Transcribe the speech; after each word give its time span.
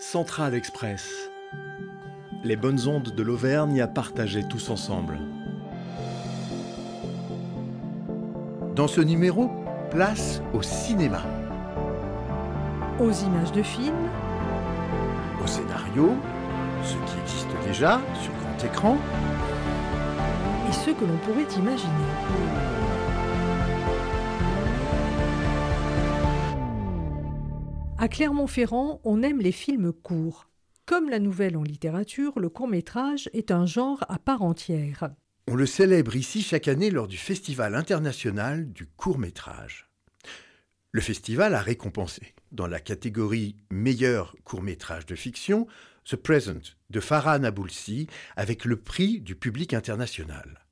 Central 0.00 0.54
Express. 0.54 1.30
Les 2.42 2.56
bonnes 2.56 2.88
ondes 2.88 3.14
de 3.14 3.22
l'Auvergne 3.22 3.82
à 3.82 3.86
partager 3.86 4.42
tous 4.42 4.70
ensemble. 4.70 5.18
Dans 8.74 8.88
ce 8.88 9.02
numéro, 9.02 9.50
place 9.90 10.40
au 10.54 10.62
cinéma. 10.62 11.20
Aux 12.98 13.12
images 13.12 13.52
de 13.52 13.62
films, 13.62 14.08
Au 15.44 15.46
scénario, 15.46 16.14
ce 16.82 16.94
qui 16.94 17.20
existe 17.22 17.48
déjà 17.66 18.00
sur 18.22 18.32
grand 18.32 18.64
écran, 18.64 18.96
et 20.66 20.72
ceux 20.72 20.94
que 20.94 21.04
l'on 21.04 21.18
pourrait 21.18 21.58
imaginer. 21.58 22.79
À 28.02 28.08
Clermont-Ferrand, 28.08 29.02
on 29.04 29.22
aime 29.22 29.42
les 29.42 29.52
films 29.52 29.92
courts. 29.92 30.48
Comme 30.86 31.10
la 31.10 31.18
nouvelle 31.18 31.58
en 31.58 31.62
littérature, 31.62 32.40
le 32.40 32.48
court-métrage 32.48 33.28
est 33.34 33.50
un 33.50 33.66
genre 33.66 34.06
à 34.08 34.18
part 34.18 34.40
entière. 34.40 35.10
on 35.46 35.54
le 35.54 35.66
célèbre 35.66 36.16
ici 36.16 36.40
chaque 36.40 36.66
année 36.66 36.90
lors 36.90 37.08
du 37.08 37.18
Festival 37.18 37.74
international 37.74 38.72
du 38.72 38.86
court 38.86 39.18
métrage. 39.18 39.90
Le 40.92 41.02
festival 41.02 41.54
a 41.54 41.60
récompensé, 41.60 42.34
dans 42.52 42.66
la 42.66 42.80
catégorie 42.80 43.56
meilleur 43.70 44.34
court 44.44 44.62
métrage 44.62 45.04
de 45.04 45.14
fiction, 45.14 45.66
The 46.06 46.16
Present 46.16 46.78
de 46.88 47.00
Farhan 47.00 47.44
Aboulsi 47.44 48.06
avec 48.34 48.64
le 48.64 48.76
prix 48.76 49.20
du 49.20 49.34
public 49.34 49.74
international. 49.74 50.64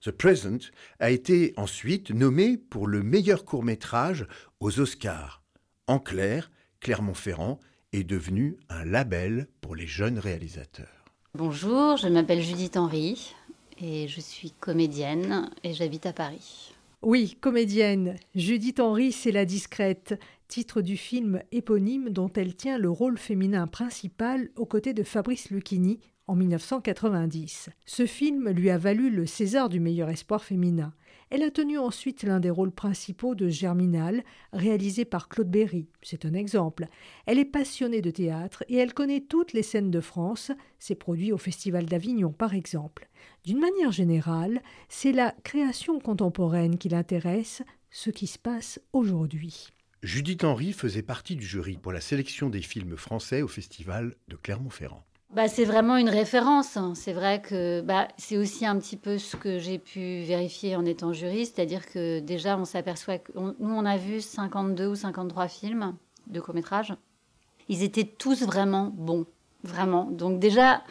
The 0.00 0.10
Present 0.10 0.72
a 0.98 1.12
été 1.12 1.54
ensuite 1.56 2.10
nommé 2.10 2.56
pour 2.56 2.88
le 2.88 3.04
meilleur 3.04 3.44
court 3.44 3.62
métrage 3.62 4.26
aux 4.58 4.80
Oscars. 4.80 5.44
En 5.86 6.00
clair, 6.00 6.50
Clermont-Ferrand 6.82 7.60
est 7.92 8.02
devenu 8.02 8.56
un 8.68 8.84
label 8.84 9.46
pour 9.60 9.76
les 9.76 9.86
jeunes 9.86 10.18
réalisateurs. 10.18 11.04
Bonjour, 11.32 11.96
je 11.96 12.08
m'appelle 12.08 12.42
Judith 12.42 12.76
Henry 12.76 13.36
et 13.80 14.08
je 14.08 14.20
suis 14.20 14.50
comédienne 14.50 15.48
et 15.62 15.74
j'habite 15.74 16.06
à 16.06 16.12
Paris. 16.12 16.74
Oui, 17.00 17.36
comédienne, 17.40 18.16
Judith 18.34 18.80
Henry, 18.80 19.12
c'est 19.12 19.30
la 19.30 19.44
discrète, 19.44 20.20
titre 20.48 20.82
du 20.82 20.96
film 20.96 21.40
éponyme 21.52 22.10
dont 22.10 22.32
elle 22.34 22.56
tient 22.56 22.78
le 22.78 22.90
rôle 22.90 23.16
féminin 23.16 23.68
principal 23.68 24.50
aux 24.56 24.66
côtés 24.66 24.92
de 24.92 25.04
Fabrice 25.04 25.50
Lucchini 25.50 26.00
en 26.26 26.34
1990. 26.34 27.70
Ce 27.86 28.06
film 28.06 28.50
lui 28.50 28.70
a 28.70 28.78
valu 28.78 29.08
le 29.08 29.26
César 29.26 29.68
du 29.68 29.78
meilleur 29.78 30.08
espoir 30.08 30.42
féminin. 30.42 30.92
Elle 31.34 31.44
a 31.44 31.50
tenu 31.50 31.78
ensuite 31.78 32.24
l'un 32.24 32.40
des 32.40 32.50
rôles 32.50 32.72
principaux 32.72 33.34
de 33.34 33.48
Germinal, 33.48 34.22
réalisé 34.52 35.06
par 35.06 35.30
Claude 35.30 35.50
Berry. 35.50 35.88
C'est 36.02 36.26
un 36.26 36.34
exemple. 36.34 36.88
Elle 37.24 37.38
est 37.38 37.46
passionnée 37.46 38.02
de 38.02 38.10
théâtre 38.10 38.64
et 38.68 38.76
elle 38.76 38.92
connaît 38.92 39.22
toutes 39.22 39.54
les 39.54 39.62
scènes 39.62 39.90
de 39.90 40.02
France, 40.02 40.52
ses 40.78 40.94
produits 40.94 41.32
au 41.32 41.38
Festival 41.38 41.86
d'Avignon 41.86 42.32
par 42.32 42.52
exemple. 42.52 43.08
D'une 43.46 43.60
manière 43.60 43.92
générale, 43.92 44.60
c'est 44.90 45.12
la 45.12 45.34
création 45.42 46.00
contemporaine 46.00 46.76
qui 46.76 46.90
l'intéresse, 46.90 47.62
ce 47.90 48.10
qui 48.10 48.26
se 48.26 48.38
passe 48.38 48.78
aujourd'hui. 48.92 49.68
Judith 50.02 50.44
Henry 50.44 50.74
faisait 50.74 51.00
partie 51.00 51.36
du 51.36 51.46
jury 51.46 51.78
pour 51.78 51.92
la 51.92 52.02
sélection 52.02 52.50
des 52.50 52.60
films 52.60 52.98
français 52.98 53.40
au 53.40 53.48
Festival 53.48 54.14
de 54.28 54.36
Clermont-Ferrand. 54.36 55.06
Bah, 55.32 55.48
c'est 55.48 55.64
vraiment 55.64 55.96
une 55.96 56.10
référence. 56.10 56.76
hein. 56.76 56.92
C'est 56.94 57.14
vrai 57.14 57.40
que 57.40 57.80
bah, 57.80 58.08
c'est 58.18 58.36
aussi 58.36 58.66
un 58.66 58.78
petit 58.78 58.98
peu 58.98 59.16
ce 59.16 59.36
que 59.36 59.58
j'ai 59.58 59.78
pu 59.78 60.20
vérifier 60.20 60.76
en 60.76 60.84
étant 60.84 61.14
juriste, 61.14 61.56
c'est-à-dire 61.56 61.86
que 61.86 62.20
déjà 62.20 62.58
on 62.58 62.66
s'aperçoit 62.66 63.16
que 63.18 63.32
nous 63.34 63.54
on 63.74 63.86
a 63.86 63.96
vu 63.96 64.20
52 64.20 64.86
ou 64.88 64.94
53 64.94 65.48
films 65.48 65.94
de 66.26 66.38
court-métrage. 66.38 66.94
Ils 67.70 67.82
étaient 67.82 68.04
tous 68.04 68.42
vraiment 68.42 68.92
bons, 68.94 69.24
vraiment. 69.64 70.04
Donc 70.10 70.38
déjà 70.38 70.82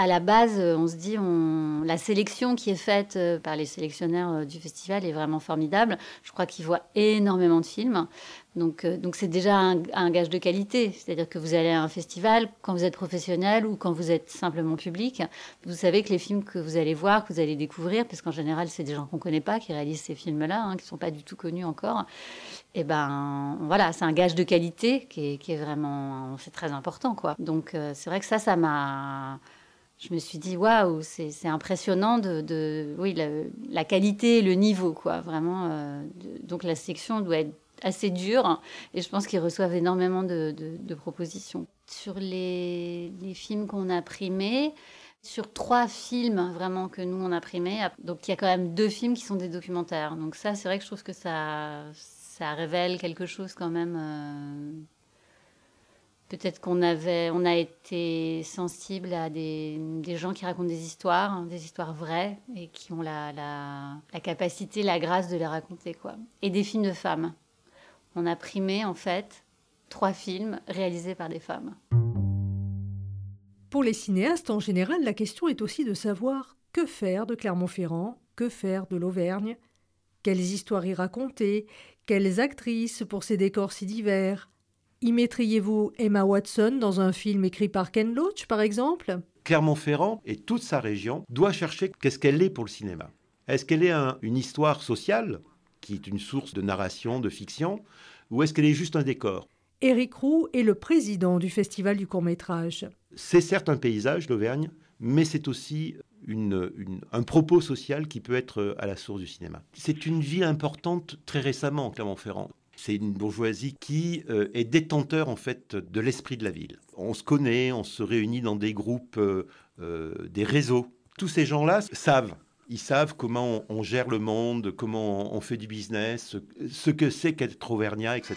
à 0.00 0.06
la 0.06 0.18
base, 0.18 0.58
euh, 0.58 0.78
on 0.78 0.88
se 0.88 0.96
dit 0.96 1.18
on 1.18 1.82
la 1.84 1.98
sélection 1.98 2.56
qui 2.56 2.70
est 2.70 2.74
faite 2.74 3.16
euh, 3.16 3.38
par 3.38 3.54
les 3.54 3.66
sélectionneurs 3.66 4.32
euh, 4.32 4.44
du 4.46 4.58
festival 4.58 5.04
est 5.04 5.12
vraiment 5.12 5.40
formidable. 5.40 5.98
Je 6.22 6.32
crois 6.32 6.46
qu'ils 6.46 6.64
voient 6.64 6.80
énormément 6.94 7.60
de 7.60 7.66
films. 7.66 8.06
Donc, 8.56 8.84
c'est 9.14 9.28
déjà 9.28 9.56
un, 9.56 10.10
gage 10.10 10.28
de 10.28 10.38
qualité. 10.38 10.90
C'est-à-dire 10.90 11.28
que 11.28 11.38
vous 11.38 11.54
allez 11.54 11.68
à 11.68 11.82
un 11.82 11.88
festival, 11.88 12.48
quand 12.62 12.72
vous 12.72 12.82
êtes 12.82 12.96
professionnel 12.96 13.64
ou 13.64 13.76
quand 13.76 13.92
vous 13.92 14.10
êtes 14.10 14.28
simplement 14.28 14.74
public, 14.74 15.22
vous 15.66 15.74
savez 15.74 16.02
que 16.02 16.08
les 16.08 16.18
films 16.18 16.42
que 16.42 16.58
vous 16.58 16.76
allez 16.76 16.94
voir, 16.94 17.24
que 17.24 17.32
vous 17.32 17.38
allez 17.38 17.54
découvrir, 17.54 18.06
parce 18.06 18.22
qu'en 18.22 18.32
général, 18.32 18.68
c'est 18.68 18.82
des 18.82 18.94
gens 18.94 19.06
qu'on 19.06 19.16
ne 19.16 19.20
connaît 19.20 19.40
pas 19.40 19.60
qui 19.60 19.72
réalisent 19.72 20.00
ces 20.00 20.16
films-là, 20.16 20.64
hein, 20.64 20.76
qui 20.76 20.84
ne 20.84 20.88
sont 20.88 20.96
pas 20.96 21.12
du 21.12 21.22
tout 21.22 21.36
connus 21.36 21.64
encore. 21.64 22.06
Et 22.74 22.82
ben 22.82 23.56
voilà, 23.60 23.92
c'est 23.92 24.04
un 24.04 24.12
gage 24.12 24.34
de 24.34 24.42
qualité 24.42 25.06
qui 25.08 25.38
est, 25.46 25.56
vraiment, 25.56 26.36
c'est 26.38 26.52
très 26.52 26.72
important, 26.72 27.14
quoi. 27.14 27.36
Donc 27.38 27.76
c'est 27.94 28.10
vrai 28.10 28.18
que 28.18 28.26
ça, 28.26 28.40
ça 28.40 28.56
m'a 28.56 29.38
je 30.00 30.14
me 30.14 30.18
suis 30.18 30.38
dit 30.38 30.56
waouh, 30.56 31.02
c'est 31.02 31.46
impressionnant 31.46 32.18
de, 32.18 32.94
oui 32.98 33.14
la, 33.68 33.84
qualité, 33.84 34.38
et 34.38 34.42
le 34.42 34.54
niveau 34.54 34.92
quoi, 34.92 35.20
vraiment. 35.20 35.68
euh, 35.70 36.02
donc 36.42 36.64
la 36.64 36.74
section 36.74 37.20
doit 37.20 37.40
être 37.40 37.54
assez 37.82 38.10
dure 38.10 38.60
et 38.94 39.02
je 39.02 39.08
pense 39.08 39.26
qu'ils 39.26 39.40
reçoivent 39.40 39.74
énormément 39.74 40.22
de, 40.22 40.54
propositions 40.94 41.66
sur 41.86 42.14
les, 42.14 43.12
films 43.34 43.66
qu'on 43.66 43.90
a 43.90 44.02
primés. 44.02 44.74
Sur 45.22 45.52
trois 45.52 45.86
films 45.86 46.50
vraiment 46.54 46.88
que 46.88 47.02
nous 47.02 47.22
on 47.22 47.30
a 47.30 47.42
primés, 47.42 47.86
donc 48.02 48.26
il 48.26 48.30
y 48.30 48.32
a 48.32 48.36
quand 48.36 48.46
même 48.46 48.74
deux 48.74 48.88
films 48.88 49.12
qui 49.12 49.22
sont 49.22 49.34
des 49.34 49.50
documentaires. 49.50 50.16
Donc 50.16 50.34
ça, 50.34 50.54
c'est 50.54 50.66
vrai 50.66 50.78
que 50.78 50.82
je 50.82 50.88
trouve 50.88 51.02
que 51.02 51.12
ça, 51.12 51.84
ça 51.92 52.54
révèle 52.54 52.98
quelque 52.98 53.26
chose 53.26 53.52
quand 53.52 53.68
même. 53.68 53.98
euh, 54.00 54.99
Peut-être 56.30 56.60
qu'on 56.60 56.80
avait, 56.80 57.28
on 57.30 57.44
a 57.44 57.56
été 57.56 58.44
sensible 58.44 59.12
à 59.12 59.28
des, 59.28 59.80
gens 60.16 60.32
qui 60.32 60.44
racontent 60.44 60.68
des 60.68 60.84
histoires, 60.84 61.32
hein, 61.32 61.46
des 61.46 61.64
histoires 61.64 61.92
vraies, 61.92 62.38
et 62.54 62.68
qui 62.68 62.92
ont 62.92 63.02
la, 63.02 63.32
la, 63.32 63.96
la 64.12 64.20
capacité, 64.20 64.84
la 64.84 65.00
grâce 65.00 65.28
de 65.28 65.36
les 65.36 65.46
raconter, 65.46 65.92
quoi. 65.92 66.14
Et 66.40 66.50
des 66.50 66.62
films 66.62 66.84
de 66.84 66.92
femmes. 66.92 67.34
On 68.14 68.26
a 68.26 68.36
primé, 68.36 68.84
en 68.84 68.94
fait, 68.94 69.44
trois 69.88 70.12
films 70.12 70.60
réalisés 70.68 71.16
par 71.16 71.28
des 71.28 71.40
femmes. 71.40 71.74
Pour 73.68 73.82
les 73.82 73.92
cinéastes, 73.92 74.50
en 74.50 74.60
général, 74.60 75.02
la 75.02 75.14
question 75.14 75.48
est 75.48 75.60
aussi 75.60 75.84
de 75.84 75.94
savoir 75.94 76.56
que 76.72 76.86
faire 76.86 77.26
de 77.26 77.34
Clermont-Ferrand, 77.34 78.18
que 78.36 78.48
faire 78.48 78.86
de 78.86 78.96
l'Auvergne, 78.96 79.56
quelles 80.22 80.38
histoires 80.38 80.86
y 80.86 80.94
raconter, 80.94 81.66
quelles 82.06 82.38
actrices 82.38 83.02
pour 83.08 83.24
ces 83.24 83.36
décors 83.36 83.72
si 83.72 83.84
divers? 83.84 84.48
Y 85.02 85.12
mettriez-vous 85.12 85.92
Emma 85.98 86.24
Watson 86.24 86.76
dans 86.78 87.00
un 87.00 87.12
film 87.12 87.46
écrit 87.46 87.70
par 87.70 87.90
Ken 87.90 88.12
Loach, 88.12 88.44
par 88.46 88.60
exemple? 88.60 89.20
Clermont-Ferrand 89.44 90.20
et 90.26 90.36
toute 90.36 90.62
sa 90.62 90.78
région 90.78 91.24
doit 91.30 91.52
chercher 91.52 91.90
qu'est-ce 92.02 92.18
qu'elle 92.18 92.42
est 92.42 92.50
pour 92.50 92.64
le 92.64 92.68
cinéma. 92.70 93.10
Est-ce 93.48 93.64
qu'elle 93.64 93.82
est 93.82 93.92
un- 93.92 94.18
une 94.20 94.36
histoire 94.36 94.82
sociale, 94.82 95.40
qui 95.80 95.94
est 95.94 96.06
une 96.06 96.18
source 96.18 96.52
de 96.52 96.60
narration, 96.60 97.18
de 97.18 97.30
fiction, 97.30 97.80
ou 98.30 98.42
est-ce 98.42 98.52
qu'elle 98.52 98.66
est 98.66 98.74
juste 98.74 98.94
un 98.94 99.02
décor? 99.02 99.48
Éric 99.80 100.12
Roux 100.12 100.48
est 100.52 100.62
le 100.62 100.74
président 100.74 101.38
du 101.38 101.48
Festival 101.48 101.96
du 101.96 102.06
court-métrage. 102.06 102.86
C'est 103.16 103.40
certes 103.40 103.70
un 103.70 103.78
paysage, 103.78 104.28
l'Auvergne, 104.28 104.70
mais 105.00 105.24
c'est 105.24 105.48
aussi 105.48 105.94
une- 106.26 106.70
une- 106.76 107.00
un 107.12 107.22
propos 107.22 107.62
social 107.62 108.06
qui 108.06 108.20
peut 108.20 108.34
être 108.34 108.60
euh, 108.60 108.74
à 108.76 108.86
la 108.86 108.96
source 108.96 109.20
du 109.20 109.26
cinéma. 109.26 109.62
C'est 109.72 110.04
une 110.04 110.20
ville 110.20 110.44
importante 110.44 111.18
très 111.24 111.40
récemment, 111.40 111.90
Clermont-Ferrand. 111.90 112.50
C'est 112.82 112.94
une 112.94 113.12
bourgeoisie 113.12 113.76
qui 113.78 114.24
euh, 114.30 114.48
est 114.54 114.64
détenteur 114.64 115.28
en 115.28 115.36
fait 115.36 115.76
de 115.76 116.00
l'esprit 116.00 116.38
de 116.38 116.44
la 116.44 116.50
ville. 116.50 116.78
On 116.96 117.12
se 117.12 117.22
connaît, 117.22 117.72
on 117.72 117.84
se 117.84 118.02
réunit 118.02 118.40
dans 118.40 118.56
des 118.56 118.72
groupes, 118.72 119.18
euh, 119.18 119.46
euh, 119.82 120.14
des 120.30 120.44
réseaux. 120.44 120.86
Tous 121.18 121.28
ces 121.28 121.44
gens-là 121.44 121.82
savent. 121.92 122.34
Ils 122.70 122.78
savent 122.78 123.14
comment 123.16 123.64
on, 123.68 123.80
on 123.80 123.82
gère 123.82 124.08
le 124.08 124.18
monde, 124.18 124.70
comment 124.74 125.30
on, 125.30 125.36
on 125.36 125.40
fait 125.42 125.58
du 125.58 125.66
business, 125.66 126.26
ce, 126.28 126.38
ce 126.70 126.90
que 126.90 127.10
c'est 127.10 127.34
qu'être 127.34 127.70
auvergnat, 127.70 128.16
etc. 128.16 128.36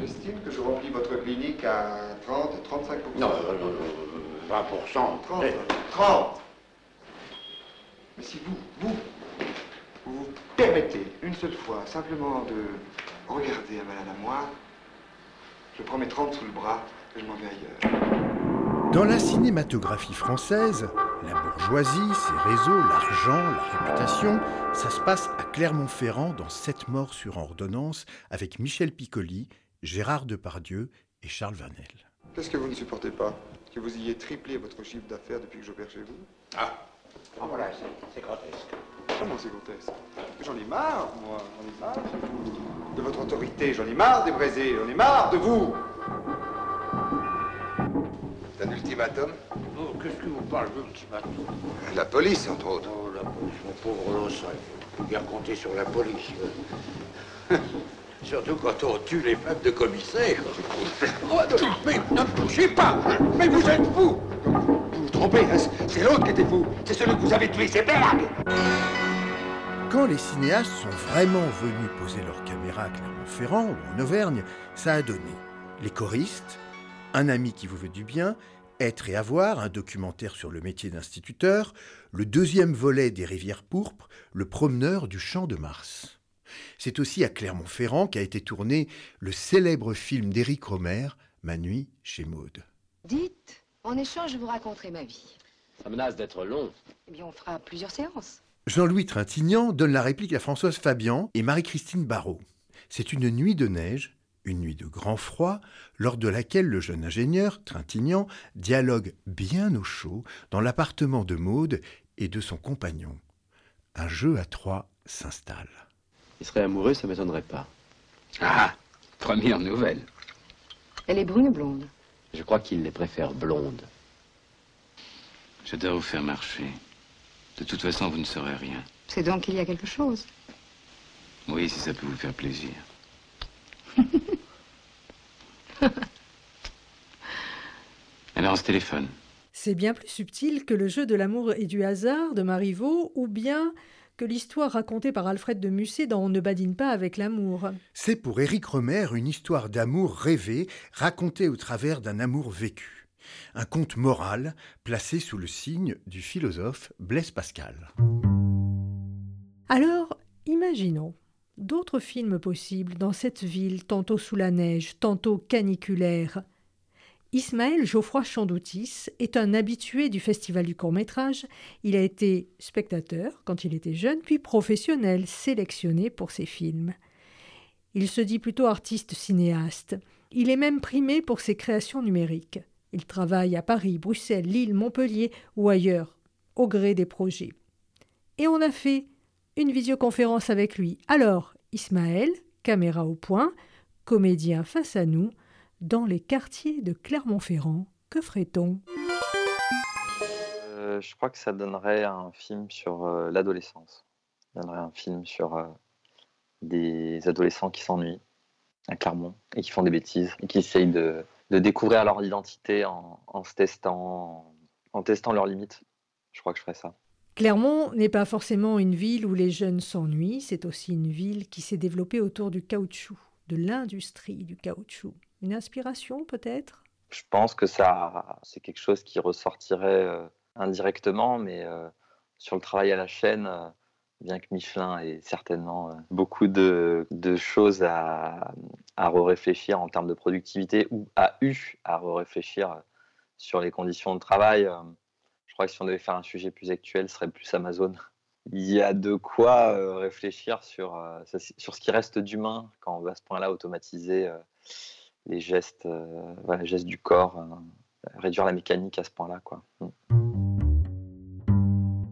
J'estime 0.00 0.40
que 0.44 0.50
je 0.50 0.60
remplis 0.60 0.90
votre 0.90 1.22
clinique 1.22 1.62
à 1.62 2.16
30 2.26 2.50
et 2.54 2.68
35% 3.16 3.20
Non, 3.20 3.28
euh, 3.30 3.52
euh, 3.52 4.50
20%. 4.50 5.22
30 5.22 5.44
Eh, 5.46 5.52
30 5.92 6.40
Mais 8.18 8.24
si 8.24 8.38
vous 8.44 8.56
vous 8.80 8.96
permettez 10.64 11.06
une 11.22 11.34
seule 11.34 11.54
fois 11.54 11.82
simplement 11.86 12.44
de 12.44 12.64
regarder 13.28 13.80
un 13.80 13.84
malade 13.84 14.08
à 14.08 14.20
moi, 14.20 14.40
je 15.78 15.82
prends 15.82 15.96
mes 15.98 16.08
30 16.08 16.34
sous 16.34 16.44
le 16.44 16.50
bras 16.52 16.82
et 17.16 17.20
je 17.20 17.24
m'en 17.26 17.34
vais 17.34 17.46
ailleurs. 17.46 18.92
Dans 18.92 19.04
la 19.04 19.18
cinématographie 19.18 20.12
française, 20.12 20.88
la 21.22 21.40
bourgeoisie, 21.40 22.14
ses 22.14 22.48
réseaux, 22.50 22.76
l'argent, 22.76 23.36
la 23.52 23.62
réputation, 23.62 24.40
ça 24.74 24.90
se 24.90 25.00
passe 25.00 25.30
à 25.38 25.44
Clermont-Ferrand 25.44 26.34
dans 26.34 26.48
Sept 26.48 26.88
morts 26.88 27.14
sur 27.14 27.38
ordonnance 27.38 28.04
avec 28.30 28.58
Michel 28.58 28.92
Piccoli, 28.92 29.48
Gérard 29.82 30.26
Depardieu 30.26 30.90
et 31.22 31.28
Charles 31.28 31.54
Vanel. 31.54 31.86
Qu'est-ce 32.34 32.50
que 32.50 32.56
vous 32.58 32.68
ne 32.68 32.74
supportez 32.74 33.10
pas 33.10 33.32
Que 33.74 33.80
vous 33.80 33.94
ayez 33.96 34.14
triplé 34.16 34.56
votre 34.58 34.82
chiffre 34.84 35.06
d'affaires 35.08 35.40
depuis 35.40 35.60
que 35.60 35.64
j'opère 35.66 35.88
chez 35.90 36.00
vous? 36.02 36.18
Ah, 36.56 36.72
Ah, 37.40 37.46
voilà, 37.48 37.70
c'est- 37.72 38.06
c'est 38.14 38.20
grotesque. 38.20 38.68
Comment 39.18 39.34
c'est 39.38 39.48
grotesque? 39.50 39.90
J'en 40.44 40.54
ai 40.54 40.64
marre, 40.64 41.08
moi, 41.26 41.36
j'en 41.38 41.68
ai 41.68 41.80
marre. 41.80 42.04
De 42.96 43.02
votre 43.02 43.20
autorité, 43.20 43.74
j'en 43.74 43.86
ai 43.86 43.92
marre 43.92 44.24
des 44.24 44.32
braisés, 44.32 44.74
j'en 44.74 44.90
ai 44.90 44.94
marre 44.94 45.30
de 45.30 45.36
vous. 45.36 45.74
C'est 48.58 48.66
un 48.66 48.70
ultimatum? 48.72 49.32
Oh, 49.78 49.94
qu'est-ce 50.02 50.14
que 50.16 50.26
vous 50.26 50.40
parlez 50.50 50.70
d'ultimatum 50.70 51.44
La 51.94 52.04
police, 52.06 52.48
entre 52.48 52.66
autres. 52.68 52.88
Oh, 52.90 53.10
la 53.14 53.22
police, 53.22 53.54
mon 53.66 53.72
pauvre 53.82 54.18
Los, 54.18 54.28
il 54.30 54.96
faut 54.96 55.02
bien 55.04 55.20
compter 55.20 55.54
sur 55.54 55.74
la 55.74 55.84
police. 55.84 56.30
Surtout 58.22 58.56
quand 58.56 58.84
on 58.84 58.98
tue 59.04 59.20
les 59.20 59.36
femmes 59.36 59.60
de 59.62 59.70
commissaire. 59.70 60.36
Oh, 61.30 61.38
mais 61.84 62.00
ne 62.10 62.22
bougez 62.40 62.68
pas. 62.68 62.96
Mais 63.38 63.48
vous 63.48 63.68
êtes 63.68 63.84
fou 63.94 64.18
Vous 64.44 65.02
vous 65.02 65.10
trompez, 65.10 65.40
hein, 65.40 65.58
c'est 65.88 66.02
l'autre 66.02 66.24
qui 66.24 66.30
était 66.30 66.44
fou. 66.44 66.64
C'est 66.84 66.94
celui 66.94 67.14
que 67.14 67.20
vous 67.20 67.32
avez 67.32 67.50
tué, 67.50 67.68
c'est 67.68 67.82
Berg 67.82 68.20
Quand 69.90 70.06
les 70.06 70.18
cinéastes 70.18 70.70
sont 70.70 70.90
vraiment 70.90 71.44
venus 71.60 71.90
poser 71.98 72.22
leur 72.22 72.44
caméra 72.44 72.84
à 72.84 72.90
Clermont-Ferrand 72.90 73.70
ou 73.70 73.76
en 73.92 73.98
Auvergne, 73.98 74.44
ça 74.76 74.94
a 74.94 75.02
donné 75.02 75.32
les 75.82 75.90
choristes, 75.90 76.60
un 77.12 77.28
ami 77.28 77.52
qui 77.52 77.66
vous 77.66 77.76
veut 77.76 77.88
du 77.88 78.04
bien, 78.04 78.36
être 78.78 79.08
et 79.08 79.16
avoir, 79.16 79.58
un 79.58 79.68
documentaire 79.68 80.36
sur 80.36 80.52
le 80.52 80.60
métier 80.60 80.90
d'instituteur, 80.90 81.74
le 82.12 82.24
deuxième 82.24 82.72
volet 82.72 83.10
des 83.10 83.24
Rivières 83.24 83.64
pourpres, 83.64 84.08
le 84.32 84.48
promeneur 84.48 85.08
du 85.08 85.18
champ 85.18 85.48
de 85.48 85.56
Mars. 85.56 86.20
C'est 86.78 87.00
aussi 87.00 87.24
à 87.24 87.28
Clermont-Ferrand 87.28 88.06
qu'a 88.06 88.20
été 88.20 88.40
tourné 88.40 88.86
le 89.18 89.32
célèbre 89.32 89.92
film 89.92 90.32
d'Éric 90.32 90.62
Romer, 90.62 91.08
Ma 91.42 91.56
nuit 91.56 91.88
chez 92.04 92.24
Maude. 92.24 92.62
Dites, 93.04 93.64
en 93.82 93.98
échange, 93.98 94.30
je 94.32 94.38
vous 94.38 94.46
raconterai 94.46 94.92
ma 94.92 95.02
vie. 95.02 95.36
Ça 95.82 95.90
menace 95.90 96.14
d'être 96.14 96.44
long. 96.44 96.72
Eh 97.08 97.10
bien, 97.10 97.24
on 97.24 97.32
fera 97.32 97.58
plusieurs 97.58 97.90
séances. 97.90 98.42
Jean-Louis 98.66 99.06
Trintignant 99.06 99.72
donne 99.72 99.92
la 99.92 100.02
réplique 100.02 100.32
à 100.32 100.38
Françoise 100.38 100.76
Fabian 100.76 101.30
et 101.34 101.42
Marie-Christine 101.42 102.04
Barrault. 102.04 102.40
C'est 102.88 103.12
une 103.12 103.30
nuit 103.30 103.54
de 103.54 103.66
neige, 103.66 104.16
une 104.44 104.60
nuit 104.60 104.74
de 104.74 104.86
grand 104.86 105.16
froid, 105.16 105.60
lors 105.98 106.16
de 106.16 106.28
laquelle 106.28 106.66
le 106.66 106.80
jeune 106.80 107.04
ingénieur, 107.04 107.64
Trintignant, 107.64 108.26
dialogue 108.54 109.14
bien 109.26 109.74
au 109.74 109.82
chaud 109.82 110.24
dans 110.50 110.60
l'appartement 110.60 111.24
de 111.24 111.36
Maude 111.36 111.80
et 112.18 112.28
de 112.28 112.40
son 112.40 112.56
compagnon. 112.56 113.18
Un 113.94 114.08
jeu 114.08 114.38
à 114.38 114.44
trois 114.44 114.90
s'installe. 115.06 115.68
Il 116.40 116.46
serait 116.46 116.62
amoureux, 116.62 116.94
ça 116.94 117.06
m'étonnerait 117.06 117.42
pas. 117.42 117.66
Ah, 118.40 118.74
première 119.18 119.58
nouvelle. 119.58 120.02
Elle 121.06 121.18
est 121.18 121.24
brune 121.24 121.48
ou 121.48 121.52
blonde 121.52 121.86
Je 122.34 122.42
crois 122.42 122.60
qu'il 122.60 122.82
les 122.82 122.90
préfère 122.90 123.32
blondes. 123.32 123.82
Je 125.64 125.76
dois 125.76 125.92
vous 125.92 126.02
faire 126.02 126.22
marcher. 126.22 126.66
De 127.60 127.64
toute 127.64 127.82
façon, 127.82 128.08
vous 128.08 128.16
ne 128.18 128.24
saurez 128.24 128.56
rien. 128.56 128.82
C'est 129.06 129.22
donc 129.22 129.42
qu'il 129.42 129.54
y 129.54 129.60
a 129.60 129.66
quelque 129.66 129.86
chose. 129.86 130.24
Oui, 131.46 131.68
si 131.68 131.78
ça 131.78 131.92
peut 131.92 132.06
vous 132.06 132.16
faire 132.16 132.32
plaisir. 132.32 132.70
Alors, 138.34 138.54
on 138.54 138.56
se 138.56 138.62
téléphone. 138.62 139.06
C'est 139.52 139.74
bien 139.74 139.92
plus 139.92 140.08
subtil 140.08 140.64
que 140.64 140.72
le 140.72 140.88
jeu 140.88 141.04
de 141.04 141.14
l'amour 141.14 141.52
et 141.52 141.66
du 141.66 141.84
hasard 141.84 142.32
de 142.34 142.40
Marivaux 142.40 143.12
ou 143.14 143.28
bien 143.28 143.74
que 144.16 144.24
l'histoire 144.24 144.72
racontée 144.72 145.12
par 145.12 145.26
Alfred 145.26 145.60
de 145.60 145.68
Musset 145.68 146.06
dans 146.06 146.22
On 146.22 146.30
ne 146.30 146.40
badine 146.40 146.74
pas 146.74 146.88
avec 146.88 147.18
l'amour. 147.18 147.70
C'est 147.92 148.16
pour 148.16 148.40
Éric 148.40 148.64
Romer 148.64 149.06
une 149.14 149.28
histoire 149.28 149.68
d'amour 149.68 150.16
rêvé 150.16 150.66
racontée 150.92 151.48
au 151.48 151.56
travers 151.56 152.00
d'un 152.00 152.20
amour 152.20 152.50
vécu. 152.50 152.99
Un 153.54 153.64
conte 153.64 153.96
moral 153.96 154.54
placé 154.84 155.20
sous 155.20 155.38
le 155.38 155.46
signe 155.46 155.96
du 156.06 156.22
philosophe 156.22 156.92
Blaise 156.98 157.30
Pascal. 157.30 157.88
Alors, 159.68 160.18
imaginons 160.46 161.14
d'autres 161.56 162.00
films 162.00 162.38
possibles 162.38 162.94
dans 162.94 163.12
cette 163.12 163.44
ville, 163.44 163.84
tantôt 163.84 164.18
sous 164.18 164.36
la 164.36 164.50
neige, 164.50 164.98
tantôt 164.98 165.38
caniculaire. 165.38 166.42
Ismaël 167.32 167.86
Geoffroy 167.86 168.24
Chandoutis 168.24 169.06
est 169.20 169.36
un 169.36 169.54
habitué 169.54 170.08
du 170.08 170.18
Festival 170.18 170.66
du 170.66 170.74
court-métrage. 170.74 171.46
Il 171.84 171.94
a 171.94 172.02
été 172.02 172.48
spectateur 172.58 173.42
quand 173.44 173.62
il 173.62 173.72
était 173.72 173.94
jeune, 173.94 174.18
puis 174.18 174.40
professionnel, 174.40 175.28
sélectionné 175.28 176.10
pour 176.10 176.32
ses 176.32 176.46
films. 176.46 176.92
Il 177.94 178.08
se 178.08 178.20
dit 178.20 178.40
plutôt 178.40 178.66
artiste 178.66 179.14
cinéaste. 179.14 179.96
Il 180.32 180.50
est 180.50 180.56
même 180.56 180.80
primé 180.80 181.22
pour 181.22 181.40
ses 181.40 181.54
créations 181.54 182.02
numériques. 182.02 182.60
Il 182.92 183.06
travaille 183.06 183.56
à 183.56 183.62
Paris, 183.62 183.98
Bruxelles, 183.98 184.46
Lille, 184.46 184.74
Montpellier 184.74 185.30
ou 185.56 185.68
ailleurs, 185.68 186.16
au 186.56 186.66
gré 186.66 186.94
des 186.94 187.06
projets. 187.06 187.52
Et 188.38 188.48
on 188.48 188.60
a 188.60 188.70
fait 188.70 189.06
une 189.56 189.70
visioconférence 189.70 190.50
avec 190.50 190.78
lui. 190.78 190.98
Alors, 191.08 191.54
Ismaël, 191.72 192.30
caméra 192.62 193.04
au 193.06 193.14
point, 193.14 193.52
comédien 194.04 194.64
face 194.64 194.96
à 194.96 195.06
nous, 195.06 195.30
dans 195.80 196.04
les 196.04 196.20
quartiers 196.20 196.82
de 196.82 196.92
Clermont-Ferrand, 196.92 197.86
que 198.10 198.20
ferait-on? 198.20 198.80
Euh, 200.72 201.00
je 201.00 201.14
crois 201.14 201.30
que 201.30 201.38
ça 201.38 201.52
donnerait 201.52 202.04
un 202.04 202.32
film 202.32 202.70
sur 202.70 203.04
euh, 203.04 203.30
l'adolescence. 203.30 204.04
Ça 204.52 204.60
donnerait 204.60 204.80
un 204.80 204.90
film 204.90 205.24
sur 205.24 205.56
euh, 205.56 205.66
des 206.62 207.26
adolescents 207.28 207.70
qui 207.70 207.82
s'ennuient 207.82 208.20
à 208.88 208.96
Clermont 208.96 209.34
et 209.54 209.60
qui 209.60 209.70
font 209.70 209.82
des 209.82 209.90
bêtises 209.90 210.34
et 210.40 210.46
qui 210.46 210.58
essayent 210.58 210.90
de, 210.90 211.24
de 211.50 211.58
découvrir 211.58 212.04
leur 212.04 212.22
identité 212.22 212.84
en, 212.84 213.20
en 213.26 213.44
se 213.44 213.54
testant, 213.54 213.96
en, 213.96 214.54
en 214.92 215.02
testant 215.02 215.32
leurs 215.32 215.46
limites. 215.46 215.82
Je 216.32 216.40
crois 216.40 216.52
que 216.52 216.58
je 216.58 216.62
ferais 216.62 216.74
ça. 216.74 216.94
Clermont 217.34 217.92
n'est 217.92 218.08
pas 218.08 218.24
forcément 218.24 218.78
une 218.78 218.94
ville 218.94 219.24
où 219.24 219.34
les 219.34 219.50
jeunes 219.50 219.80
s'ennuient, 219.80 220.40
c'est 220.40 220.64
aussi 220.64 220.92
une 220.92 221.10
ville 221.10 221.48
qui 221.48 221.60
s'est 221.60 221.76
développée 221.76 222.20
autour 222.20 222.50
du 222.50 222.62
caoutchouc, 222.62 223.18
de 223.48 223.56
l'industrie 223.56 224.44
du 224.44 224.56
caoutchouc. 224.56 225.14
Une 225.42 225.54
inspiration 225.54 226.24
peut-être? 226.24 226.84
Je 227.08 227.22
pense 227.30 227.54
que 227.54 227.66
ça, 227.66 228.38
c'est 228.42 228.60
quelque 228.60 228.78
chose 228.78 229.02
qui 229.02 229.18
ressortirait 229.18 230.04
euh, 230.04 230.26
indirectement, 230.54 231.38
mais 231.38 231.64
euh, 231.64 231.88
sur 232.38 232.56
le 232.56 232.62
travail 232.62 232.92
à 232.92 232.96
la 232.96 233.06
chaîne, 233.06 233.46
euh, 233.46 233.68
bien 234.20 234.38
que 234.38 234.46
Michelin 234.50 234.98
ait 235.00 235.20
certainement 235.22 235.90
euh, 235.90 235.94
beaucoup 236.10 236.46
de, 236.46 237.06
choses 237.36 237.82
à, 237.82 238.52
à 238.96 239.10
réfléchir 239.10 239.80
en 239.80 239.88
termes 239.88 240.08
de 240.08 240.14
productivité 240.14 240.86
ou 240.90 241.08
a 241.16 241.36
eu 241.40 241.78
à 241.84 241.98
réfléchir 241.98 242.82
sur 243.36 243.60
les 243.60 243.70
conditions 243.70 244.14
de 244.14 244.20
travail. 244.20 244.66
euh, 244.66 244.76
je 245.46 245.54
crois 245.54 245.66
que 245.66 245.72
si 245.72 245.82
on 245.82 245.84
devait 245.84 245.98
faire 245.98 246.14
un 246.14 246.22
sujet 246.22 246.50
plus 246.50 246.70
actuel, 246.70 247.08
ce 247.08 247.16
serait 247.16 247.28
plus 247.28 247.52
Amazon. 247.54 247.92
Il 248.52 248.70
y 248.70 248.80
a 248.80 248.94
de 248.94 249.14
quoi 249.16 249.72
euh, 249.72 249.96
réfléchir 249.96 250.62
sur, 250.62 250.96
euh, 250.96 251.20
sur 251.58 251.74
ce 251.74 251.80
qui 251.80 251.90
reste 251.90 252.18
d'humain 252.18 252.70
quand 252.80 252.96
on 252.96 253.00
va 253.00 253.12
à 253.12 253.14
ce 253.14 253.22
point-là 253.22 253.50
automatiser 253.50 254.28
euh, 254.28 254.38
les 255.26 255.40
gestes, 255.40 255.86
euh, 255.86 256.34
les 256.58 256.66
gestes 256.66 256.86
du 256.86 256.98
corps, 256.98 257.38
euh, 257.38 258.10
réduire 258.16 258.44
la 258.44 258.52
mécanique 258.52 258.98
à 258.98 259.04
ce 259.04 259.10
point-là. 259.10 259.40
Quoi. 259.44 259.62
Mm. 259.80 259.88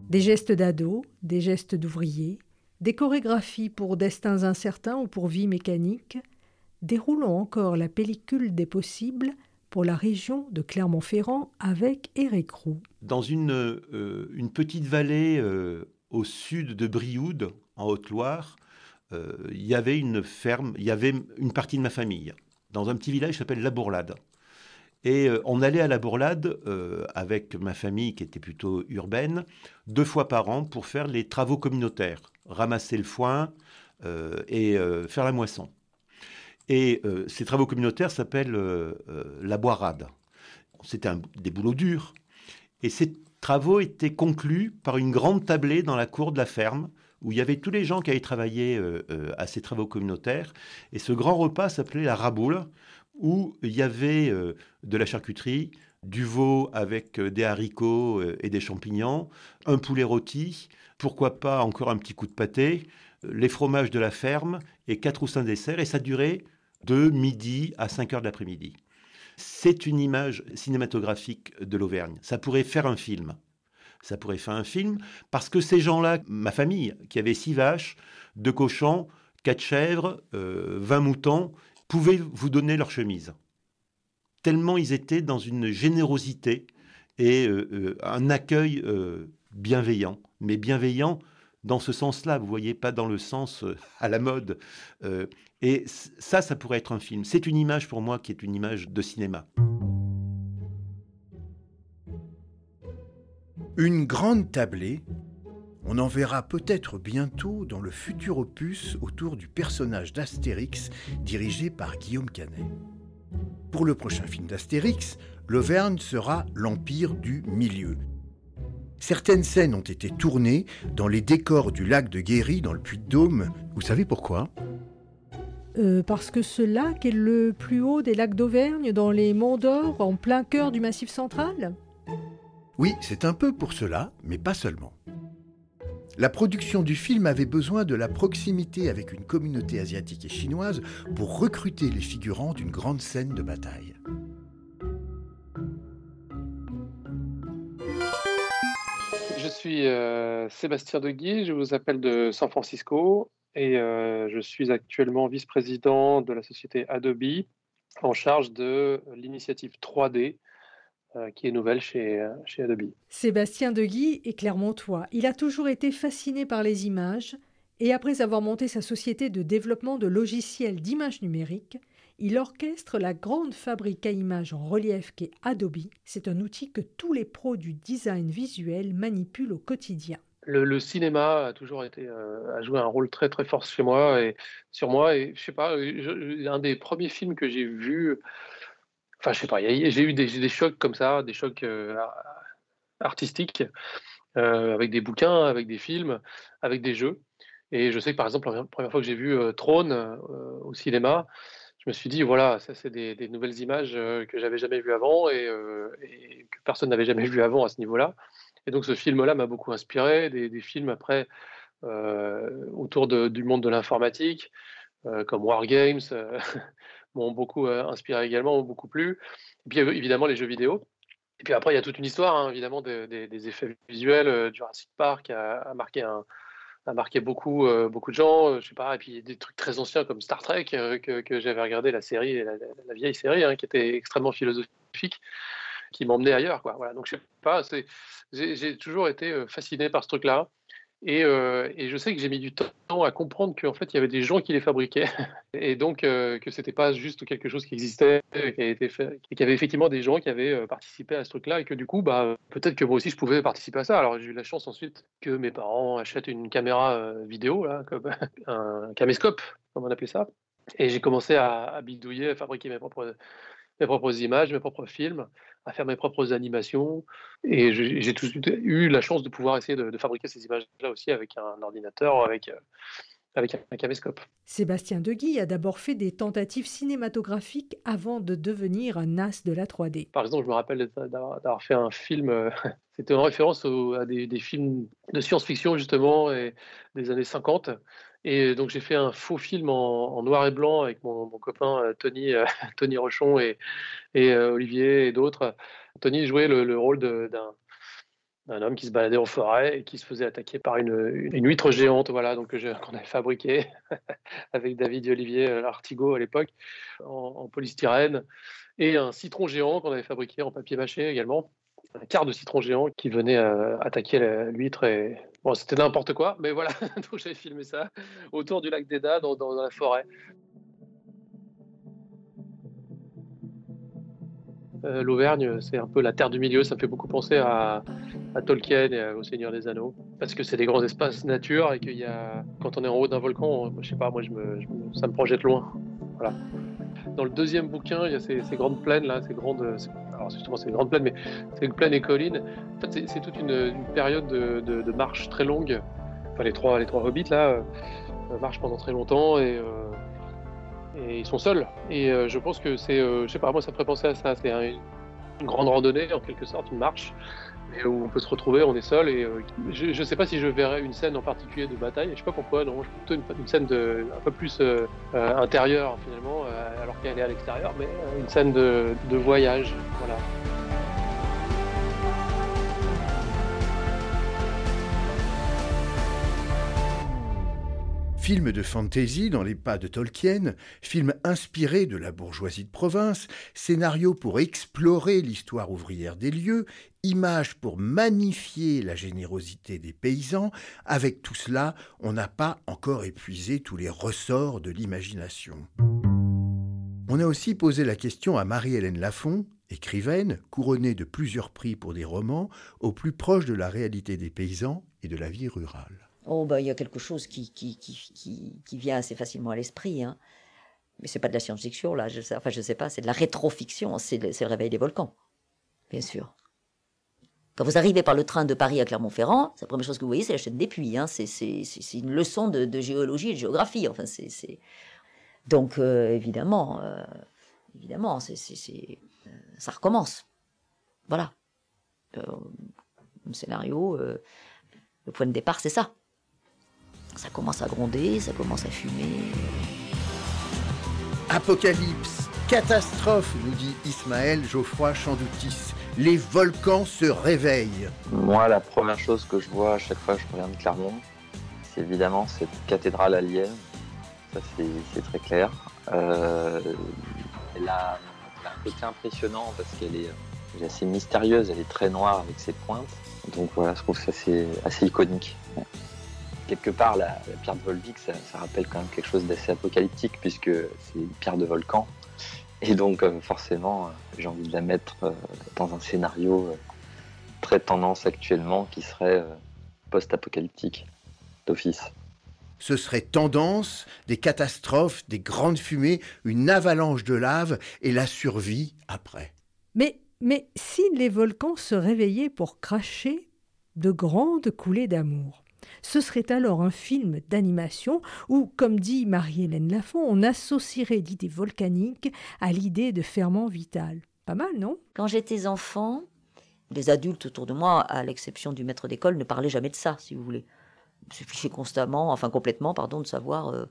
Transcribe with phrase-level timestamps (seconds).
[0.09, 2.39] Des gestes d'ado, des gestes d'ouvriers,
[2.81, 6.17] des chorégraphies pour destins incertains ou pour vie mécanique.
[6.81, 9.31] Déroulons encore la pellicule des possibles
[9.69, 12.81] pour la région de Clermont-Ferrand avec Éric Roux.
[13.03, 18.55] Dans une, euh, petite vallée euh, au sud de Brioude, en Haute-Loire,
[19.11, 22.33] euh, il y avait une ferme, il y avait une partie de ma famille,
[22.71, 24.15] dans un petit village qui s'appelle La Bourlade.
[25.03, 29.45] Et euh, on allait à La Bourlade euh, avec ma famille, qui était plutôt urbaine,
[29.87, 33.53] deux fois par an pour faire les travaux communautaires, ramasser le foin
[34.05, 34.77] euh, et
[35.07, 35.69] faire la moisson.
[36.71, 38.55] Et ces travaux communautaires s'appellent
[39.41, 40.07] la boirade.
[40.83, 41.09] C'était
[41.41, 42.13] des boulots durs.
[42.83, 46.89] Et ces travaux étaient conclus par une grande tablée dans la cour de la ferme,
[47.23, 48.79] où il y avait tous les gens qui avaient travaillé
[49.39, 50.53] à ces travaux communautaires.
[50.93, 52.67] Et ce grand repas s'appelait la raboule,
[53.19, 55.71] où il y avait euh, de la charcuterie,
[56.03, 59.29] du veau avec euh, des haricots euh, et des champignons,
[59.65, 62.87] un poulet rôti, pourquoi pas encore un petit coup de pâté,
[63.23, 65.79] les fromages de la ferme et quatre ou cinq desserts.
[65.79, 66.43] Et ça durait
[66.85, 68.73] de midi à 5 heures de l'après-midi.
[69.35, 72.17] C'est une image cinématographique de l'Auvergne.
[72.21, 73.35] Ça pourrait faire un film.
[74.01, 74.97] Ça pourrait faire un film
[75.31, 77.97] parce que ces gens-là, ma famille, qui avait six vaches,
[78.35, 79.07] deux cochons,
[79.43, 81.51] quatre chèvres, euh, 20 moutons,
[81.89, 83.33] pouvaient vous donner leur chemise.
[84.41, 86.65] tellement ils étaient dans une générosité
[87.17, 87.49] et
[88.01, 88.81] un accueil
[89.51, 91.19] bienveillant, mais bienveillant
[91.65, 93.65] dans ce sens-là, vous voyez, pas dans le sens
[93.97, 94.59] à la mode.
[95.61, 97.25] et ça, ça pourrait être un film.
[97.25, 99.45] C'est une image pour moi qui est une image de cinéma.
[103.75, 105.01] Une grande tablée,
[105.91, 110.91] on en verra peut-être bientôt dans le futur opus autour du personnage d'Astérix
[111.21, 112.63] dirigé par Guillaume Canet.
[113.71, 115.17] Pour le prochain film d'Astérix,
[115.47, 117.97] l'Auvergne sera l'Empire du Milieu.
[118.99, 123.51] Certaines scènes ont été tournées dans les décors du lac de Guéry dans le Puy-de-Dôme.
[123.73, 124.47] Vous savez pourquoi?
[125.79, 129.57] Euh, parce que ce lac est le plus haut des lacs d'Auvergne, dans les Monts
[129.57, 131.73] d'Or, en plein cœur du Massif central?
[132.77, 134.93] Oui, c'est un peu pour cela, mais pas seulement.
[136.19, 140.81] La production du film avait besoin de la proximité avec une communauté asiatique et chinoise
[141.15, 143.93] pour recruter les figurants d'une grande scène de bataille.
[149.37, 154.73] Je suis euh, Sébastien Deguy, je vous appelle de San Francisco et euh, je suis
[154.73, 157.45] actuellement vice-président de la société Adobe
[158.01, 160.35] en charge de l'initiative 3D
[161.15, 162.91] euh, qui est nouvelle chez, euh, chez Adobe.
[163.09, 165.07] Sébastien Deguy est clermontois.
[165.11, 167.35] Il a toujours été fasciné par les images
[167.79, 171.77] et après avoir monté sa société de développement de logiciels d'image numérique,
[172.19, 175.77] il orchestre la grande fabrique à images en relief qu'est Adobe.
[176.03, 180.17] C'est un outil que tous les pros du design visuel manipulent au quotidien.
[180.43, 184.21] Le, cinéma a toujours été euh, a joué un rôle très très fort chez moi
[184.21, 184.35] et
[184.71, 188.19] sur moi et je sais pas un des premiers films que j'ai vu
[189.19, 191.97] Enfin, je sais pas, j'ai eu des, chocs comme ça, des chocs euh,
[193.01, 193.63] artistiques,
[194.37, 196.21] euh, avec des bouquins, avec des films,
[196.61, 197.19] avec des jeux.
[197.71, 199.91] Et je sais que par exemple, la première fois que j'ai vu euh, Trône
[200.61, 201.27] au cinéma,
[201.79, 205.29] je me suis dit, voilà, ça c'est des, nouvelles images que j'avais jamais vues avant
[205.29, 205.45] et,
[206.51, 208.15] que personne n'avait jamais vues avant à ce niveau-là.
[208.67, 211.27] Et donc ce film-là m'a beaucoup inspiré, des, films après
[211.83, 214.51] autour du monde de l'informatique,
[215.27, 216.01] comme War Games.
[217.19, 219.19] M'ont beaucoup euh, inspiré également, m'ont beaucoup plu.
[219.65, 220.87] Et puis évidemment les jeux vidéo.
[221.39, 224.27] Et puis après, il y a toute une histoire, hein, évidemment, des, effets visuels.
[224.27, 226.25] Euh, Jurassic Park a, marqué un,
[226.85, 229.79] a marqué beaucoup, euh, beaucoup de gens, je sais pas, et puis des trucs très
[229.79, 233.65] anciens comme Star Trek, que, que j'avais regardé la série, la, vieille série, hein, qui
[233.65, 235.21] était extrêmement philosophique,
[235.93, 236.73] qui m'emmenait ailleurs, quoi.
[236.73, 237.61] Voilà, donc je sais pas,
[238.33, 240.49] j'ai toujours été fasciné par ce truc-là.
[241.07, 243.97] Euh, et, je sais que j'ai mis du temps à comprendre qu'en fait, il y
[243.97, 245.07] avait des gens qui les fabriquaient.
[245.53, 249.19] Et donc, euh, que c'était pas juste quelque chose qui existait, qui avait été fait,
[249.31, 251.61] et qu'il y avait effectivement des gens qui avaient euh, participé à ce truc-là.
[251.61, 253.97] Et que du coup, bah, peut-être que moi aussi, je pouvais participer à ça.
[253.97, 257.83] Alors, j'ai eu la chance ensuite que mes parents achètent une caméra vidéo, là,
[258.47, 259.41] un caméscope,
[259.73, 260.27] comme on appelait ça.
[260.77, 263.15] Et j'ai commencé à, à, bidouiller, à fabriquer mes propres
[263.79, 265.27] mes propres images, mes propres films,
[265.65, 267.05] à faire mes propres animations.
[267.43, 271.37] Et j'ai tout eu la chance de pouvoir essayer de, fabriquer ces images-là aussi avec
[271.37, 272.55] un ordinateur, avec, euh,
[273.35, 274.19] avec un caméscope.
[274.45, 279.65] Sébastien Deguy a d'abord fait des tentatives cinématographiques avant de devenir un as de la
[279.65, 280.09] 3D.
[280.11, 282.49] Par exemple, je me rappelle d'avoir fait un film, euh,
[282.95, 286.53] c'était en référence à des, des, films de science-fiction justement et
[286.95, 287.69] des années 50.
[288.25, 291.93] Et donc j'ai fait un faux film en, noir et blanc avec mon, copain euh,
[291.93, 292.45] Tony, euh,
[292.77, 293.57] Tony Rochon et,
[294.15, 295.55] euh, Olivier et d'autres.
[296.01, 297.53] Tony jouait le, rôle d'un
[298.51, 301.69] un homme qui se baladait en forêt et qui se faisait attaquer par une, huître
[301.69, 302.49] géante, voilà, donc
[302.81, 303.67] qu'on avait fabriqué
[304.53, 306.49] avec David et Olivier Artigot à l'époque
[307.05, 308.23] en, en, polystyrène,
[308.79, 311.51] et un citron géant qu'on avait fabriqué en papier mâché également
[311.95, 314.19] un quart de citron géant qui venait euh, attaquer
[314.51, 314.83] l'huître.
[314.83, 315.17] Et...
[315.43, 317.89] Bon, c'était n'importe quoi, mais voilà, donc j'avais filmé ça
[318.31, 320.05] autour du lac d'Eda, dans, la forêt.
[324.85, 327.83] Euh, L'Auvergne, c'est un peu la terre du milieu, ça me fait beaucoup penser à,
[328.35, 331.79] à Tolkien et au Seigneur des Anneaux, parce que c'est des grands espaces nature et
[331.79, 334.29] qu'il y a, quand on est en haut d'un volcan, je sais pas, moi je
[334.29, 334.59] me,
[334.93, 335.71] ça me projette loin.
[336.17, 336.33] Voilà.
[337.15, 339.77] Dans le deuxième bouquin, il y a ces, grandes plaines là, ces grandes,
[340.19, 341.13] alors justement c'est une grande plaine, mais
[341.55, 342.43] c'est une plaine et collines.
[342.77, 345.81] En fait, c'est toute une, période de, marche très longue.
[346.33, 347.61] Enfin, les trois, les trois hobbits là euh,
[348.41, 351.67] marchent pendant très longtemps et, euh, ils sont seuls.
[351.89, 354.15] Et euh, je pense que c'est, je sais pas, moi ça me ferait penser à
[354.15, 354.35] ça.
[354.35, 357.13] C'est une grande randonnée en quelque sorte, une marche
[357.85, 359.09] où on peut se retrouver, on est seul.
[359.09, 362.09] Et euh, je ne sais pas si je verrais une scène en particulier de bataille.
[362.11, 362.65] Je sais pas pourquoi.
[362.65, 366.45] Non, je plutôt une, scène un peu plus euh, euh, intérieure finalement,
[366.81, 367.87] alors qu'elle est à l'extérieur, mais
[368.19, 369.73] une scène de, de voyage.
[369.99, 370.15] Voilà.
[378.29, 383.25] Film de fantasy dans les pas de Tolkien, film inspiré de la bourgeoisie de province,
[383.55, 386.67] scénario pour explorer l'histoire ouvrière des lieux,
[387.01, 390.51] image pour magnifier la générosité des paysans,
[390.85, 395.67] avec tout cela, on n'a pas encore épuisé tous les ressorts de l'imagination.
[397.07, 401.95] On a aussi posé la question à Marie-Hélène Lafont, écrivaine, couronnée de plusieurs prix pour
[401.95, 406.08] des romans, au plus proche de la réalité des paysans et de la vie rurale.
[406.31, 409.55] Oh, bah, il y a quelque chose qui, qui, qui, qui, vient assez facilement à
[409.55, 410.03] l'esprit.
[410.03, 410.15] Hein.
[410.99, 412.07] Mais c'est pas de la science-fiction, là.
[412.33, 413.97] Enfin, je sais pas, c'est de la rétrofiction.
[413.97, 415.15] C'est le, le réveil des volcans,
[415.89, 416.35] bien sûr.
[417.55, 420.09] Quand vous arrivez par le train de Paris à Clermont-Ferrand, la première chose que vous
[420.09, 420.97] voyez, c'est la chaîne des puits.
[420.97, 421.07] Hein.
[421.07, 421.25] C'est
[421.93, 423.87] une leçon de, géologie et de géographie.
[423.87, 424.59] Enfin, c'est
[425.47, 427.03] donc euh, évidemment, euh,
[427.75, 430.27] évidemment, c'est euh, ça recommence.
[431.07, 431.33] Voilà.
[432.15, 435.95] un scénario, le point de départ, c'est ça.
[437.19, 439.33] Ça commence à gronder, ça commence à fumer.
[441.29, 445.73] Apocalypse, catastrophe, nous dit Ismaël Geoffroy Chandoutis.
[445.97, 447.89] Les volcans se réveillent.
[448.09, 450.93] Moi, la première chose que je vois à chaque fois que je reviens de Clermont,
[451.61, 453.53] c'est évidemment cette cathédrale alien.
[454.33, 454.39] Ça,
[454.93, 455.51] c'est très clair.
[455.91, 456.61] Euh,
[457.53, 457.99] elle, a,
[458.45, 462.95] un côté impressionnant parce qu'elle est, assez mystérieuse, elle est très noire avec ses pointes.
[463.35, 465.35] Donc voilà, je trouve ça c'est assez iconique
[466.49, 470.49] quelque part, la, pierre de Volvic, ça, rappelle quand même quelque chose d'assez apocalyptique puisque
[470.49, 471.87] c'est une pierre de volcan.
[472.61, 475.11] Et donc, euh, forcément, euh, j'ai envie de la mettre euh,
[475.55, 476.57] dans un scénario
[477.41, 479.23] très tendance actuellement qui serait
[479.91, 480.87] post-apocalyptique
[481.45, 481.83] d'office.
[482.57, 488.73] Ce serait tendance, des catastrophes, des grandes fumées, une avalanche de lave et la survie
[488.87, 489.31] après.
[489.75, 493.29] Mais, mais si les volcans se réveillaient pour cracher
[493.77, 495.43] de grandes coulées d'amour
[495.81, 502.13] ce serait alors un film d'animation où, comme dit Marie-Hélène Lafont, on associerait l'idée volcanique
[502.41, 504.01] à l'idée de ferment vital.
[504.25, 504.77] Pas mal, non?
[504.93, 506.03] Quand j'étais enfant,
[506.71, 509.95] les adultes autour de moi, à l'exception du maître d'école, ne parlaient jamais de ça,
[509.99, 510.45] si vous voulez.
[511.07, 513.65] Il suffisait constamment, enfin complètement, pardon, de savoir euh,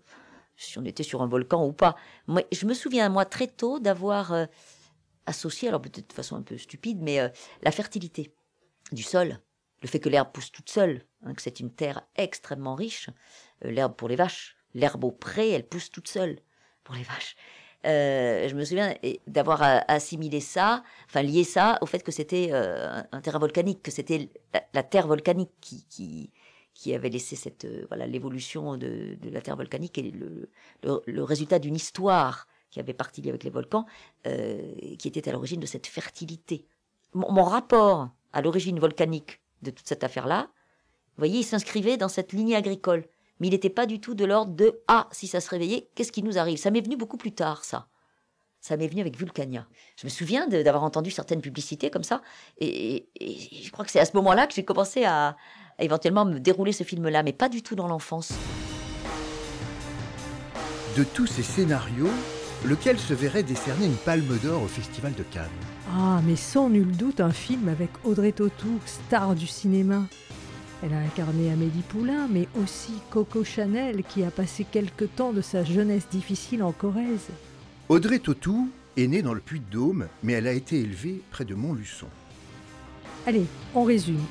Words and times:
si 0.57 0.79
on 0.79 0.85
était 0.85 1.05
sur 1.05 1.23
un 1.23 1.29
volcan 1.29 1.65
ou 1.65 1.73
pas. 1.73 1.97
Moi, 2.27 2.43
je 2.51 2.67
me 2.67 2.75
souviens, 2.75 3.09
moi, 3.09 3.25
très 3.25 3.47
tôt, 3.47 3.79
d'avoir 3.79 4.33
euh, 4.33 4.47
associé, 5.27 5.69
alors 5.69 5.81
peut-être 5.81 6.09
de 6.09 6.15
façon 6.15 6.37
un 6.37 6.43
peu 6.43 6.59
stupide, 6.59 7.01
mais 7.01 7.21
euh, 7.21 7.29
la 7.63 7.71
fertilité 7.71 8.35
du 8.91 9.03
sol 9.03 9.39
le 9.83 9.89
fait 9.89 10.01
que 10.01 10.09
l'herbe 10.09 10.31
pousse 10.33 10.51
toute 10.51 10.71
seule, 10.71 11.05
hein, 11.25 11.35
que 11.35 11.43
c'est 11.43 11.61
une 11.61 11.71
terre 11.71 12.03
extrêmement 12.17 12.75
riche, 12.75 13.11
euh, 13.65 13.71
l'herbe 13.71 13.95
pour 13.95 14.09
les 14.09 14.17
vaches, 14.17 14.57
l'herbe 14.75 15.05
au 15.05 15.13
pré, 15.13 15.51
elle 15.51 15.67
pousse 15.67 15.91
toute 15.91 16.09
seule 16.09 16.39
pour 16.85 16.95
les 16.95 17.03
vaches. 17.03 17.37
Euh, 17.87 18.49
je 18.49 18.55
me 18.57 18.65
souviens 18.65 18.95
d'avoir 19.29 19.63
assimilé 19.87 20.41
ça, 20.41 20.83
enfin 21.07 21.23
lié 21.23 21.45
ça 21.45 21.79
au 21.81 21.87
fait 21.87 22.03
que 22.03 22.11
c'était 22.11 22.49
euh, 22.51 23.01
un 23.13 23.21
terrain 23.21 23.39
volcanique, 23.39 23.83
que 23.83 23.93
c'était 23.93 24.31
la, 24.75 24.83
terre 24.83 25.07
volcanique 25.07 25.53
qui, 25.61 25.85
qui, 25.89 26.33
qui 26.75 26.93
avait 26.93 27.09
laissé 27.09 27.37
cette 27.37 27.69
voilà 27.87 28.09
l'évolution 28.09 28.77
de, 28.77 29.17
de, 29.21 29.31
la 29.31 29.41
terre 29.41 29.55
volcanique 29.55 29.97
et 29.97 30.11
le, 30.11 30.51
le, 30.83 31.23
résultat 31.23 31.61
d'une 31.61 31.77
histoire 31.77 32.49
qui 32.69 32.81
avait 32.81 32.95
parti 32.95 33.27
avec 33.29 33.45
les 33.45 33.51
volcans, 33.51 33.87
qui 34.25 35.09
était 35.09 35.29
à 35.29 35.33
l'origine 35.33 35.61
de 35.61 35.67
cette 35.67 35.87
fertilité. 35.87 36.67
mon 37.15 37.45
rapport 37.45 38.11
à 38.33 38.43
l'origine 38.43 38.81
volcanique 38.81 39.41
de 39.63 39.71
toute 39.71 39.87
cette 39.87 40.05
affaire-là, 40.05 40.49
vous 41.19 41.23
voyez, 41.23 41.41
il 41.41 41.45
s'inscrivait 41.45 41.97
dans 41.97 42.09
cette 42.09 42.33
lignée 42.33 42.55
agricole. 42.55 43.05
Mais 43.41 43.49
il 43.49 43.51
n'était 43.51 43.71
pas 43.71 43.87
du 43.87 44.01
tout 44.01 44.15
de 44.15 44.25
l'ordre 44.25 44.53
de 44.55 44.81
Ah, 44.89 45.09
si 45.13 45.27
ça 45.27 45.41
se 45.41 45.51
réveillait, 45.51 45.91
qu'est-ce 45.95 46.13
qui 46.13 46.23
nous 46.23 46.39
arrive? 46.39 46.59
Ça 46.59 46.71
m'est 46.71 46.81
venu 46.81 46.97
beaucoup 46.97 47.17
plus 47.17 47.33
tard, 47.33 47.65
ça. 47.65 47.89
Ça 48.61 48.77
m'est 48.77 48.89
venu 48.89 49.01
avec 49.01 49.17
Vulcania. 49.17 49.67
Je 49.97 50.07
me 50.07 50.11
souviens 50.11 50.49
d'avoir 50.49 50.83
entendu 50.83 51.11
certaines 51.11 51.41
publicités 51.41 51.91
comme 51.91 52.03
ça. 52.03 52.23
Et, 52.59 53.09
je 53.21 53.71
crois 53.71 53.85
que 53.85 53.91
c'est 53.91 54.01
à 54.01 54.05
ce 54.05 54.17
moment-là 54.17 54.47
que 54.47 54.55
j'ai 54.55 54.65
commencé 54.65 55.05
à, 55.05 55.37
éventuellement 55.79 56.25
me 56.25 56.39
dérouler 56.39 56.73
ce 56.73 56.85
film-là, 56.85 57.23
mais 57.23 57.33
pas 57.33 57.49
du 57.49 57.63
tout 57.63 57.77
dans 57.77 57.87
l'enfance. 57.87 58.33
De 60.97 61.05
tous 61.05 61.27
ces 61.27 61.45
scénarios, 61.45 62.11
lequel 62.65 62.99
se 62.99 63.15
verrait 63.15 63.45
décerner 63.45 63.87
une 63.87 63.97
palme 63.97 64.39
d'or 64.39 64.63
au 64.63 64.69
Festival 64.69 65.15
de 65.15 65.23
Cannes? 65.23 65.78
Ah, 65.91 66.21
mais 66.27 66.37
sans 66.37 66.69
nul 66.69 66.97
doute 66.97 67.21
un 67.21 67.33
film 67.33 67.69
avec 67.69 67.91
Audrey 68.05 68.33
Tautou, 68.33 68.79
star 68.85 69.35
du 69.35 69.47
cinéma. 69.47 70.03
Elle 70.83 70.93
a 70.93 70.99
incarné 70.99 71.51
Amélie 71.51 71.83
Poulain, 71.89 72.29
mais 72.31 72.47
aussi 72.61 72.93
Coco 73.11 73.43
Chanel, 73.43 74.05
qui 74.05 74.23
a 74.23 74.31
passé 74.31 74.67
quelque 74.71 75.07
temps 75.07 75.33
de 75.33 75.41
sa 75.41 75.65
jeunesse 75.65 76.09
difficile 76.11 76.63
en 76.63 76.73
Corrèze. 76.73 77.31
Audrey 77.89 78.19
Tautou 78.19 78.69
est 78.97 79.07
née 79.07 79.23
dans 79.23 79.33
le 79.33 79.41
Puy-de-Dôme, 79.41 80.09
mais 80.23 80.35
elle 80.35 80.47
a 80.47 80.53
été 80.53 80.79
élevée 80.81 81.23
près 81.31 81.45
de 81.45 81.55
Montluçon. 81.55 82.09
Allez, 83.27 83.47
on 83.75 83.85
résume. 83.85 84.25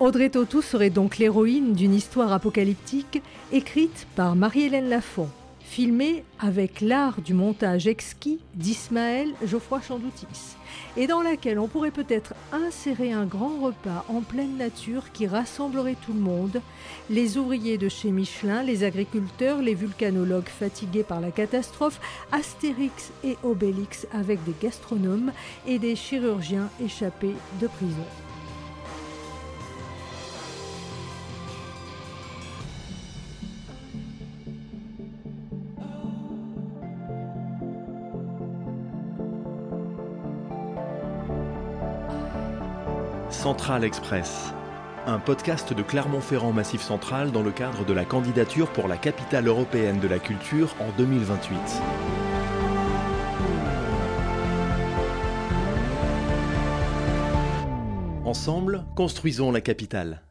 Audrey 0.00 0.30
Tautou 0.30 0.62
serait 0.62 0.90
donc 0.90 1.18
l'héroïne 1.18 1.74
d'une 1.74 1.94
histoire 1.94 2.32
apocalyptique 2.32 3.22
écrite 3.52 4.06
par 4.16 4.36
Marie-Hélène 4.36 4.88
Lafont 4.88 5.28
filmé 5.68 6.24
avec 6.40 6.80
l'art 6.80 7.20
du 7.20 7.34
montage 7.34 7.86
exquis 7.86 8.40
d'Ismaël 8.54 9.28
Geoffroy 9.44 9.80
Chandoutis, 9.82 10.56
et 10.96 11.06
dans 11.06 11.20
laquelle 11.20 11.58
on 11.58 11.68
pourrait 11.68 11.90
peut-être 11.90 12.34
insérer 12.52 13.12
un 13.12 13.26
grand 13.26 13.60
repas 13.60 14.04
en 14.08 14.22
pleine 14.22 14.56
nature 14.56 15.12
qui 15.12 15.26
rassemblerait 15.26 15.96
tout 16.04 16.14
le 16.14 16.20
monde, 16.20 16.62
les 17.10 17.36
ouvriers 17.36 17.76
de 17.76 17.88
chez 17.88 18.10
Michelin, 18.10 18.62
les 18.62 18.82
agriculteurs, 18.82 19.60
les 19.60 19.74
vulcanologues 19.74 20.48
fatigués 20.48 21.04
par 21.04 21.20
la 21.20 21.30
catastrophe, 21.30 22.00
Astérix 22.32 23.12
et 23.22 23.36
Obélix 23.42 24.06
avec 24.12 24.42
des 24.44 24.54
gastronomes 24.60 25.32
et 25.66 25.78
des 25.78 25.96
chirurgiens 25.96 26.70
échappés 26.82 27.34
de 27.60 27.66
prison. 27.66 28.27
Central 43.48 43.82
Express, 43.82 44.52
un 45.06 45.18
podcast 45.18 45.72
de 45.72 45.82
Clermont-Ferrand 45.82 46.52
Massif 46.52 46.82
Central 46.82 47.32
dans 47.32 47.42
le 47.42 47.50
cadre 47.50 47.82
de 47.86 47.94
la 47.94 48.04
candidature 48.04 48.70
pour 48.70 48.88
la 48.88 48.98
capitale 48.98 49.46
européenne 49.46 50.00
de 50.00 50.06
la 50.06 50.18
culture 50.18 50.74
en 50.80 50.94
2028. 50.98 51.58
Ensemble, 58.26 58.84
construisons 58.94 59.50
la 59.50 59.62
capitale. 59.62 60.27